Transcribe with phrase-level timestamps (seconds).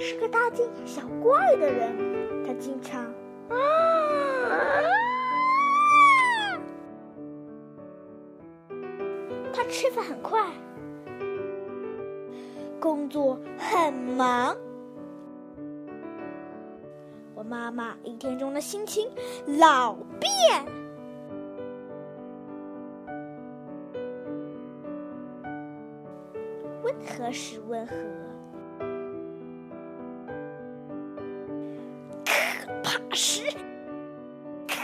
[0.00, 3.02] 是个大惊小怪的人，他经常
[3.48, 3.58] 啊，
[9.52, 10.40] 他吃饭很快，
[12.78, 14.56] 工作很忙。
[17.34, 19.10] 我妈妈一天中的心情
[19.58, 20.30] 老变，
[26.84, 27.94] 温和时温和。
[33.18, 33.42] 怕时
[34.68, 34.76] 可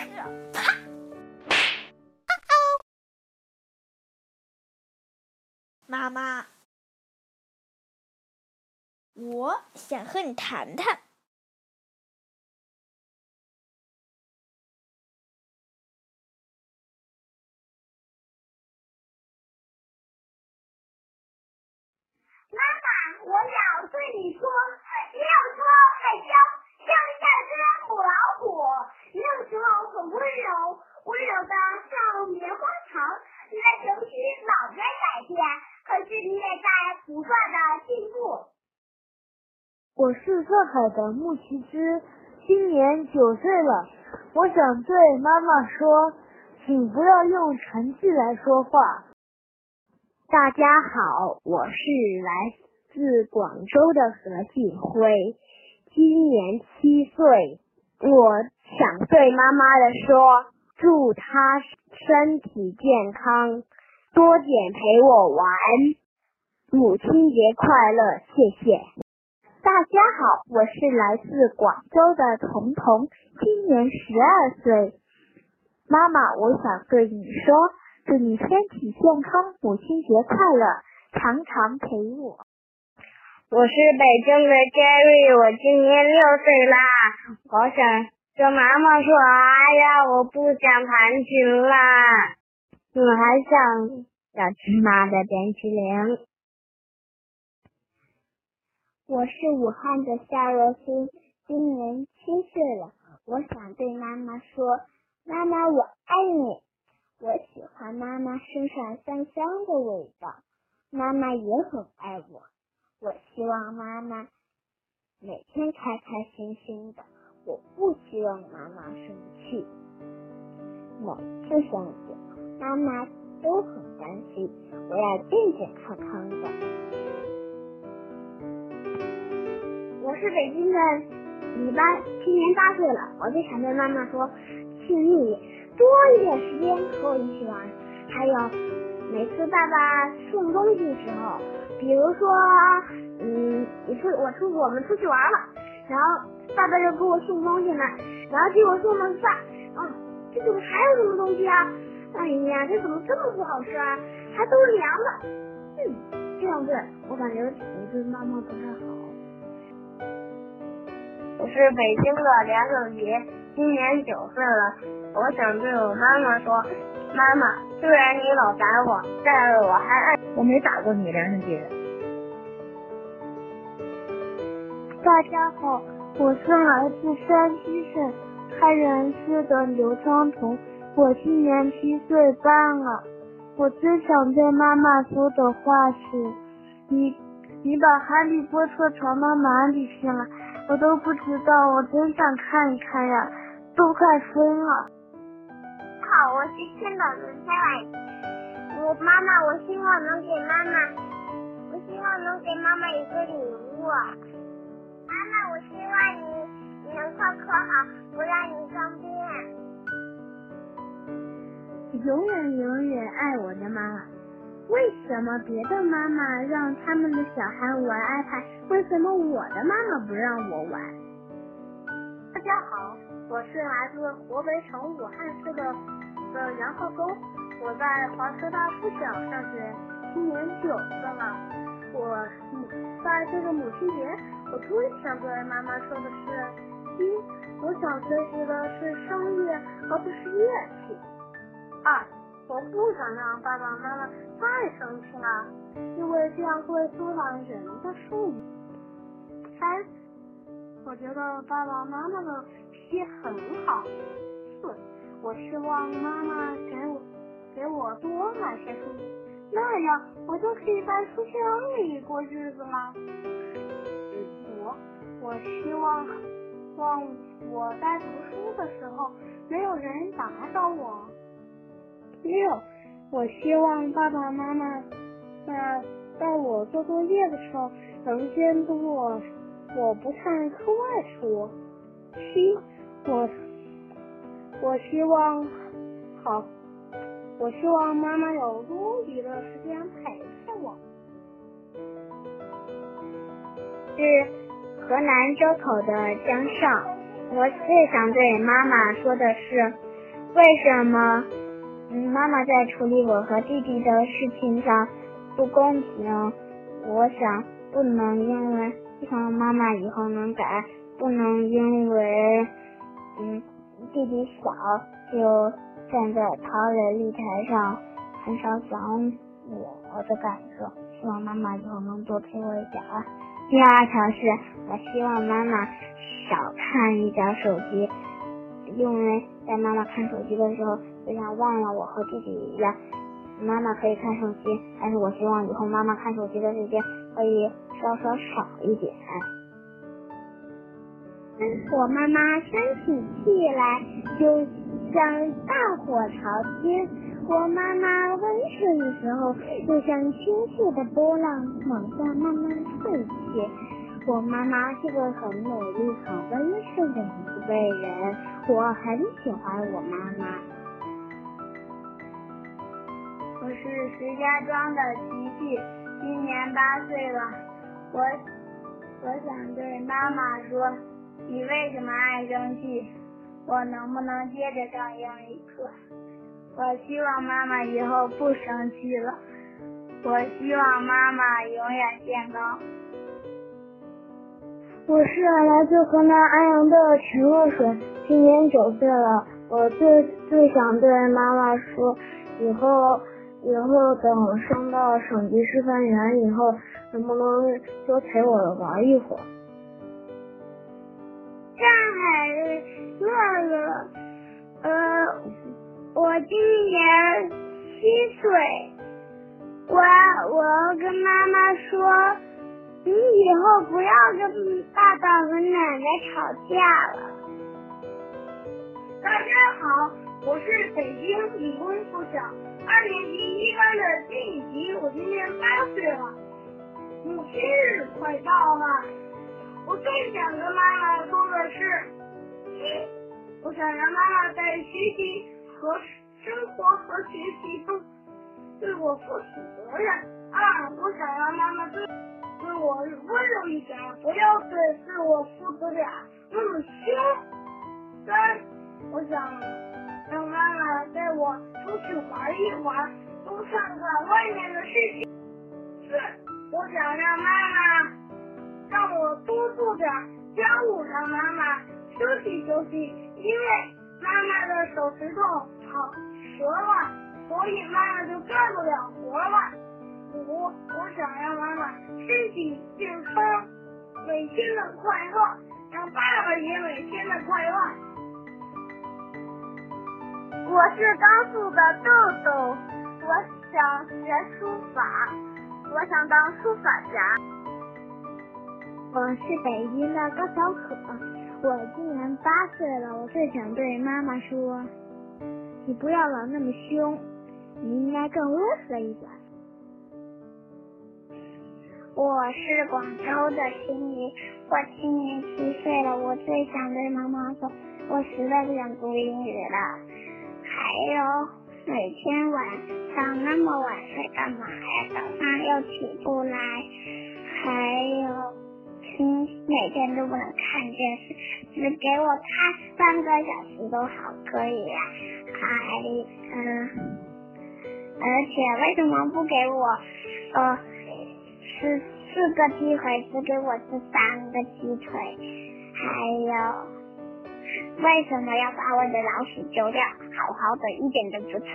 [0.52, 0.75] 怕。
[5.87, 6.45] 妈妈，
[9.12, 11.01] 我想和你谈谈。
[22.50, 22.89] 妈妈，
[23.22, 24.50] 我想对你说，
[25.12, 25.69] 你有时候
[26.03, 26.27] 害羞，
[26.84, 27.55] 像一只
[27.95, 28.11] 母老
[28.42, 28.50] 虎；
[29.14, 30.75] 你有时候很温柔，
[31.06, 31.55] 温柔的
[31.87, 32.59] 像棉花
[32.91, 32.98] 糖。
[33.47, 35.39] 你的情绪老在改变，
[35.87, 36.67] 可是你也在
[37.06, 38.50] 不断的进步。
[39.95, 42.03] 我是上海的穆奇之，
[42.48, 43.87] 今年九岁了。
[44.34, 46.12] 我想对妈妈说，
[46.67, 49.05] 请不要用成绩来说话。
[50.27, 51.72] 大家好，我是
[52.25, 52.33] 来
[52.92, 55.37] 自广州的何锦辉，
[55.95, 57.61] 今年七岁。
[58.05, 58.36] 我
[58.77, 60.44] 想对妈妈的说，
[60.77, 61.58] 祝她
[62.06, 63.62] 身体健康，
[64.12, 65.48] 多点陪我玩。
[66.70, 68.78] 母亲节快乐，谢谢。
[69.62, 73.08] 大家好，我是来自广州的彤彤，
[73.41, 75.00] 今年十二岁。
[75.88, 77.55] 妈妈，我想对你说。
[78.05, 80.66] 祝你身体健康，母亲节快乐，
[81.14, 81.88] 常常陪
[82.19, 82.44] 我。
[83.50, 86.77] 我是北京的 Jerry，我今年六岁啦。
[87.44, 92.34] 我想跟妈妈说，哎呀，我不想弹琴啦，
[92.94, 96.19] 我还想小芝麻的冰淇淋。
[99.06, 101.09] 我是武汉的夏若欣，
[101.47, 102.93] 今年七岁了。
[103.26, 104.81] 我想对妈妈说，
[105.26, 106.61] 妈妈，我爱你。
[107.21, 110.34] 我喜欢妈妈身上香香的味道，
[110.91, 112.43] 妈妈也很爱我。
[113.04, 114.26] 我希望妈妈
[115.20, 117.03] 每天开开心心的，
[117.44, 119.66] 我不希望妈妈生气。
[121.03, 121.12] 每
[121.43, 122.16] 次生日，
[122.59, 123.06] 妈妈
[123.43, 124.50] 都很担心，
[124.88, 126.48] 我要健健康康的。
[130.03, 130.78] 我是北京的
[131.59, 134.26] 李班，今年八岁了，我就想对妈妈说，
[134.87, 135.37] 请你。
[135.76, 137.69] 多一点时间和我一起玩，
[138.09, 138.34] 还有
[139.12, 141.38] 每次爸爸送东西的时候，
[141.79, 142.29] 比如说，
[143.21, 145.39] 嗯，你出我出我们出去玩了，
[145.89, 147.85] 然后爸爸就给我送东西呢，
[148.31, 149.33] 然后结果送了饭，
[149.77, 149.91] 啊，
[150.33, 151.71] 这怎么还有什么东西啊？
[152.17, 153.99] 哎呀，这怎么这么不好吃啊？
[154.37, 155.29] 还都凉的，
[155.79, 155.95] 嗯，
[156.41, 156.73] 这样子
[157.09, 158.95] 我感觉我对妈妈不太好。
[161.39, 163.21] 我是北京的梁胜杰，
[163.55, 164.75] 今年九岁了。
[165.15, 166.65] 我想对我妈妈说，
[167.15, 170.24] 妈妈，虽然你老打我，但是我还爱。
[170.37, 171.62] 我没打过你，梁胜杰。
[175.05, 175.81] 大家好，
[176.19, 178.12] 我是来自山西省
[178.59, 180.59] 太原市的刘昌彤，
[180.97, 183.05] 我今年七岁半了。
[183.56, 185.99] 我最想对妈妈说的话是：
[186.89, 187.15] 你，
[187.62, 190.27] 你把哈利波特藏到哪里去了？
[190.69, 193.31] 我都不知道，我真想看一看呀，
[193.77, 194.89] 都快疯了。
[196.00, 196.50] 好，我是
[196.81, 198.34] 青岛的蔡婉。
[198.84, 200.72] 我妈妈，我希望能给妈妈，
[201.72, 203.89] 我希望能给妈妈一个礼物。
[205.09, 206.25] 妈妈，我希望你
[206.84, 207.71] 你能快快好，
[208.12, 209.09] 不让你生病。
[212.05, 214.03] 永远永远爱我的妈妈。
[214.69, 220.82] 为什么别的妈妈让他们的小孩玩 iPad，为什么我的妈妈不让我玩？
[222.35, 222.94] 大家好，
[223.31, 225.75] 我是来自湖北省武汉市的。
[226.35, 227.08] 的杨浩东，
[227.64, 229.75] 我在华科大附小上学，
[230.12, 231.34] 今年九岁了。
[231.94, 232.14] 我
[232.52, 232.69] 母
[233.02, 234.06] 在这个母亲节，
[234.52, 237.16] 我最想对妈妈说的是：一，
[237.62, 239.58] 我想学习的是声乐，
[239.88, 240.46] 而不是乐
[240.84, 240.94] 器；
[241.84, 242.05] 二，
[242.49, 244.06] 我不想让爸爸妈妈
[244.38, 245.46] 再生气了，
[245.96, 248.44] 因为这样会阻挡人的寿命。
[249.58, 249.82] 三，
[250.84, 253.32] 我觉得爸爸妈妈的脾气很
[253.64, 253.82] 好。
[254.60, 254.75] 四。
[255.22, 256.94] 我希望妈妈给我
[257.55, 258.81] 给我多买些书，
[259.53, 262.95] 那样我就可以在书箱里过日子了。
[264.15, 264.73] 五，
[265.23, 266.06] 我希望
[266.77, 267.03] 望
[267.51, 269.11] 我在读书的时候
[269.49, 271.06] 没有人打扰我。
[272.23, 272.61] 六，
[273.11, 274.83] 我希望爸爸妈妈
[275.47, 275.85] 在
[276.19, 277.71] 在我做作业的时候
[278.05, 279.21] 能监督我，
[279.77, 281.49] 我不看课外书。
[282.15, 282.59] 七，
[283.06, 283.29] 我
[284.62, 285.47] 我希望
[286.23, 286.45] 好，
[287.38, 290.76] 我希望妈妈有多余的时间陪着我。
[293.96, 294.26] 是
[294.81, 296.84] 河南周口的江少，
[297.31, 299.72] 我最想对妈妈说的是，
[300.34, 301.25] 为什么
[301.90, 304.88] 嗯妈妈在处理我和弟弟的事情上
[305.36, 306.32] 不公平？
[306.86, 310.64] 我想不能因为希望妈妈以后能改，
[310.98, 312.46] 不能因为
[313.20, 313.42] 嗯
[313.94, 314.50] 弟弟小
[315.12, 315.52] 就
[315.88, 317.79] 站在逃人擂台上，
[318.25, 319.12] 很少想
[319.49, 320.67] 我的感受。
[321.00, 322.82] 希望妈妈以后能多陪我一点。
[323.49, 324.26] 第二条是
[324.69, 325.64] 我希望妈妈
[326.29, 327.88] 少看一点手机，
[328.75, 330.76] 因为在妈妈看手机的时候，
[331.06, 332.75] 就像忘了我和弟弟一样。
[333.41, 336.82] 妈妈可以看手机，但是我希望以后妈妈看手机的时间
[337.14, 337.49] 可以
[337.81, 338.93] 稍稍少一点。
[341.72, 342.52] 我妈妈生
[342.86, 343.82] 起气来，
[344.20, 344.46] 就
[344.92, 346.86] 像大火朝天；
[347.26, 348.22] 我妈妈温
[348.56, 349.34] 顺的时候，
[349.66, 353.08] 就像清澈的波浪往下慢慢退去。
[354.06, 358.16] 我妈妈是个很美丽、很温顺的一位人，
[358.48, 360.38] 我很喜欢我妈妈。
[363.42, 365.58] 我是石家庄的琪琪，
[366.00, 367.20] 今年八岁了。
[367.92, 368.00] 我
[369.02, 370.70] 我想对妈妈说，
[371.28, 372.84] 你为什么爱生气？
[373.46, 375.69] 我能不能接着上英语课？
[376.56, 379.12] 我希望妈妈以后不生气了。
[380.05, 382.58] 我希望妈妈永远健康。
[384.87, 387.76] 我是来自河南安阳的陈若水，
[388.06, 389.26] 今年九岁了。
[389.49, 391.96] 我最最想对妈妈说，
[392.40, 393.00] 以后
[393.43, 396.55] 以后等我升到省级示范员以后，
[396.93, 399.22] 能不能多陪我玩一会儿？
[401.56, 402.29] 上海
[402.99, 403.06] 乐
[403.49, 403.55] 乐，
[404.62, 404.69] 呃，
[405.95, 406.37] 我今
[406.67, 407.31] 年
[407.79, 407.81] 七
[408.21, 408.27] 岁，
[409.69, 412.17] 我我要跟妈妈说，
[412.85, 416.55] 你以后不要跟爸爸和奶奶吵架
[416.95, 416.99] 了。
[419.01, 419.29] 大家
[419.61, 419.93] 好，
[420.27, 422.19] 我是北京理工附小
[422.67, 426.01] 二年级一班的金雨吉，我今年八岁了。
[427.05, 428.65] 母亲日快到了，
[429.66, 431.58] 我最想跟妈妈说的是：
[432.52, 432.87] 一，
[433.43, 435.28] 我想让妈妈在学习
[435.58, 435.75] 和
[436.22, 437.81] 生活和学习中
[438.61, 439.88] 对我负起责任；
[440.32, 441.87] 二，我想让妈妈对
[442.40, 444.50] 对我温柔一点，不要对
[444.87, 445.90] 对我父子俩
[446.31, 446.67] 那么凶；
[448.06, 448.40] 三。
[448.93, 449.40] 我想
[450.10, 451.34] 让妈妈带我
[451.64, 452.93] 出去玩一玩，
[453.25, 455.08] 多看看外面的世界。
[455.88, 455.96] 四，
[456.52, 458.04] 我想让妈妈
[458.70, 459.88] 让我多做点
[460.37, 461.58] 家务，让妈妈
[461.99, 463.46] 休息休息，因为
[464.02, 465.90] 妈妈的手指头好
[466.39, 466.91] 折了，
[467.29, 469.36] 所以妈妈就干不了活了。
[470.15, 473.15] 五，我想让妈妈身体健康，
[474.06, 475.17] 每天的快乐，
[475.72, 477.56] 让爸爸也每天的快乐。
[480.46, 481.91] 我是甘肃的豆
[482.24, 482.56] 豆，
[483.03, 483.08] 我
[483.53, 483.94] 想学
[484.39, 484.82] 书法，
[485.72, 487.33] 我想当书法家。
[488.94, 490.77] 我是北京的高小可，
[491.43, 494.65] 我今年八岁了，我最想对妈妈说，
[495.67, 496.96] 你不要老那么凶，
[497.60, 499.10] 你应该更温和一点。
[501.96, 504.15] 我是广州的心怡，
[504.48, 507.51] 我今年七岁了，我最想对妈妈说，
[507.89, 509.58] 我实在不想读英语了。
[510.44, 511.29] 还有
[511.67, 512.46] 每天晚
[512.94, 514.88] 上那么晚睡干嘛呀？
[514.90, 516.38] 早上又起不来，
[517.42, 518.43] 还有
[518.96, 521.14] 听每天都不能看电视，
[521.53, 522.27] 只给我看
[522.79, 524.77] 半个小时都好可以呀。
[525.35, 525.46] 还
[526.37, 526.68] 嗯，
[528.01, 529.66] 而且为什么不给我
[530.35, 530.59] 呃
[531.42, 534.92] 吃四个鸡腿，只给我吃三个鸡腿？
[535.74, 535.85] 还
[536.27, 536.74] 有。
[537.83, 539.83] 为什么要把我的老鼠丢掉？
[539.83, 541.46] 好好的，一点都不臭。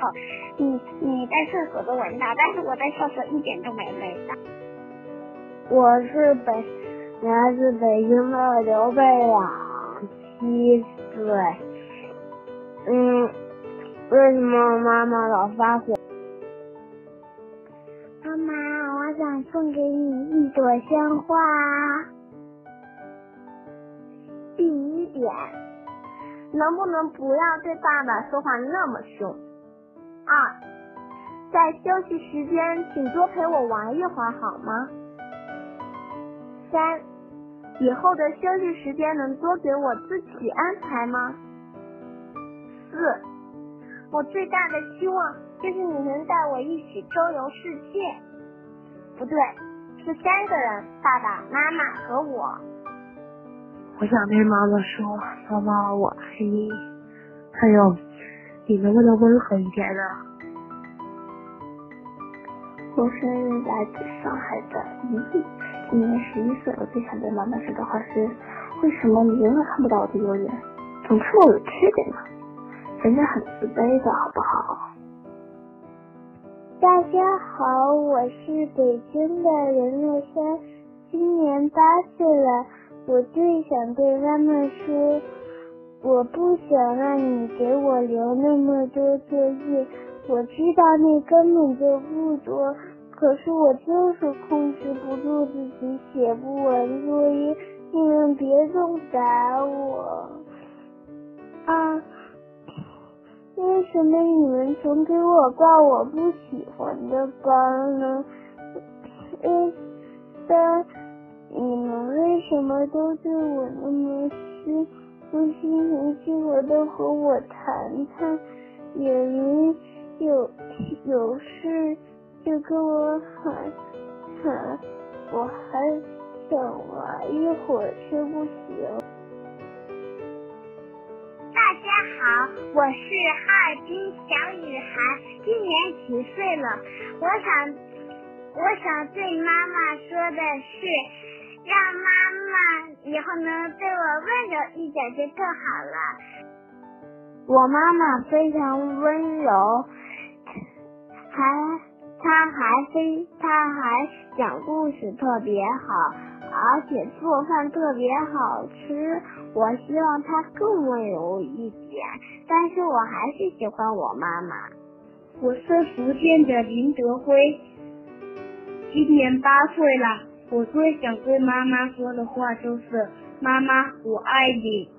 [0.57, 4.35] 你你在厕所都闻到，但是我在厕所一点都没味道。
[5.69, 6.63] 我是北
[7.21, 9.51] 来自北京的刘贝朗，
[10.39, 11.25] 七岁。
[12.87, 13.29] 嗯，
[14.09, 15.95] 为什么妈妈老发火？
[18.23, 18.53] 妈妈，
[18.95, 21.35] 我想送给你一朵鲜花。
[24.55, 25.29] 第一点，
[26.53, 29.29] 能不能不要对爸爸说话那么凶？
[30.25, 30.55] 二，
[31.51, 34.87] 在休息时间请多陪我玩一会儿好吗？
[36.71, 36.99] 三，
[37.79, 41.33] 以后的休息时间能多给我自己安排吗？
[42.91, 42.97] 四，
[44.11, 47.99] 我最大的希望就是你能带我一起周游世界。
[49.17, 49.37] 不对，
[50.03, 52.57] 是三个人，爸爸妈妈和我。
[53.99, 55.17] 我想对妈妈说，
[55.49, 56.69] 妈妈我爱你。
[57.51, 57.95] 还有，
[58.65, 60.01] 你能不能温和一点呢？
[62.95, 63.25] 我是
[63.65, 65.45] 来自上海的一丽，
[65.89, 66.73] 今年十一岁。
[66.77, 68.29] 我最想对妈妈说的话是：
[68.83, 70.53] 为什么你永远看不到我的优点，
[71.07, 72.15] 总说我有缺点呢？
[73.01, 74.77] 人家很自卑的好不好？
[76.79, 80.59] 大家好，我是北京的任乐轩，
[81.09, 81.81] 今年八
[82.15, 82.65] 岁了。
[83.07, 84.53] 我最想对妈妈
[84.85, 85.21] 说，
[86.03, 89.87] 我不想让你给我留那么多作业。
[90.27, 92.75] 我知道那根本就不多，
[93.19, 97.57] 可是我就是控制不住自己写不完作业。
[97.91, 100.29] 你们别总打我
[101.65, 102.01] 啊！
[103.55, 108.23] 为什么你们总给我报我不喜欢的班呢？
[109.41, 109.73] 嗯，
[110.47, 110.85] 三，
[111.49, 114.29] 你们为什么都对我那么
[114.63, 114.87] 凶？
[115.31, 118.39] 不心平气和的和我谈谈，
[118.95, 119.75] 也没
[120.19, 120.49] 有
[121.05, 121.97] 有事
[122.45, 123.53] 就跟我喊
[124.41, 124.79] 喊，
[125.31, 125.79] 我还
[126.49, 128.49] 想玩一会儿，却不行。
[131.53, 131.85] 大家
[132.17, 132.23] 好，
[132.73, 133.03] 我是
[133.43, 133.91] 哈尔滨
[134.25, 134.89] 小女孩，
[135.43, 135.71] 今年
[136.07, 136.79] 几岁了？
[137.19, 137.75] 我想，
[138.55, 140.87] 我想对妈妈说的是，
[141.65, 142.07] 让妈
[142.47, 142.55] 妈
[143.03, 145.97] 以后能对我温柔一点就更好了。
[147.47, 149.51] 我妈妈非常温柔，
[151.31, 151.37] 还，
[152.21, 156.13] 她还非，她还讲故事特别好，
[156.51, 159.21] 而且做饭特别好吃。
[159.53, 162.05] 我希望她更温柔一点，
[162.47, 164.55] 但是我还是喜欢我妈妈。
[165.41, 165.61] 我是
[165.95, 167.59] 福建的林德辉，
[168.91, 170.23] 今年八岁了。
[170.51, 173.09] 我最想对妈妈说的话就是：
[173.39, 174.89] 妈妈，我爱你。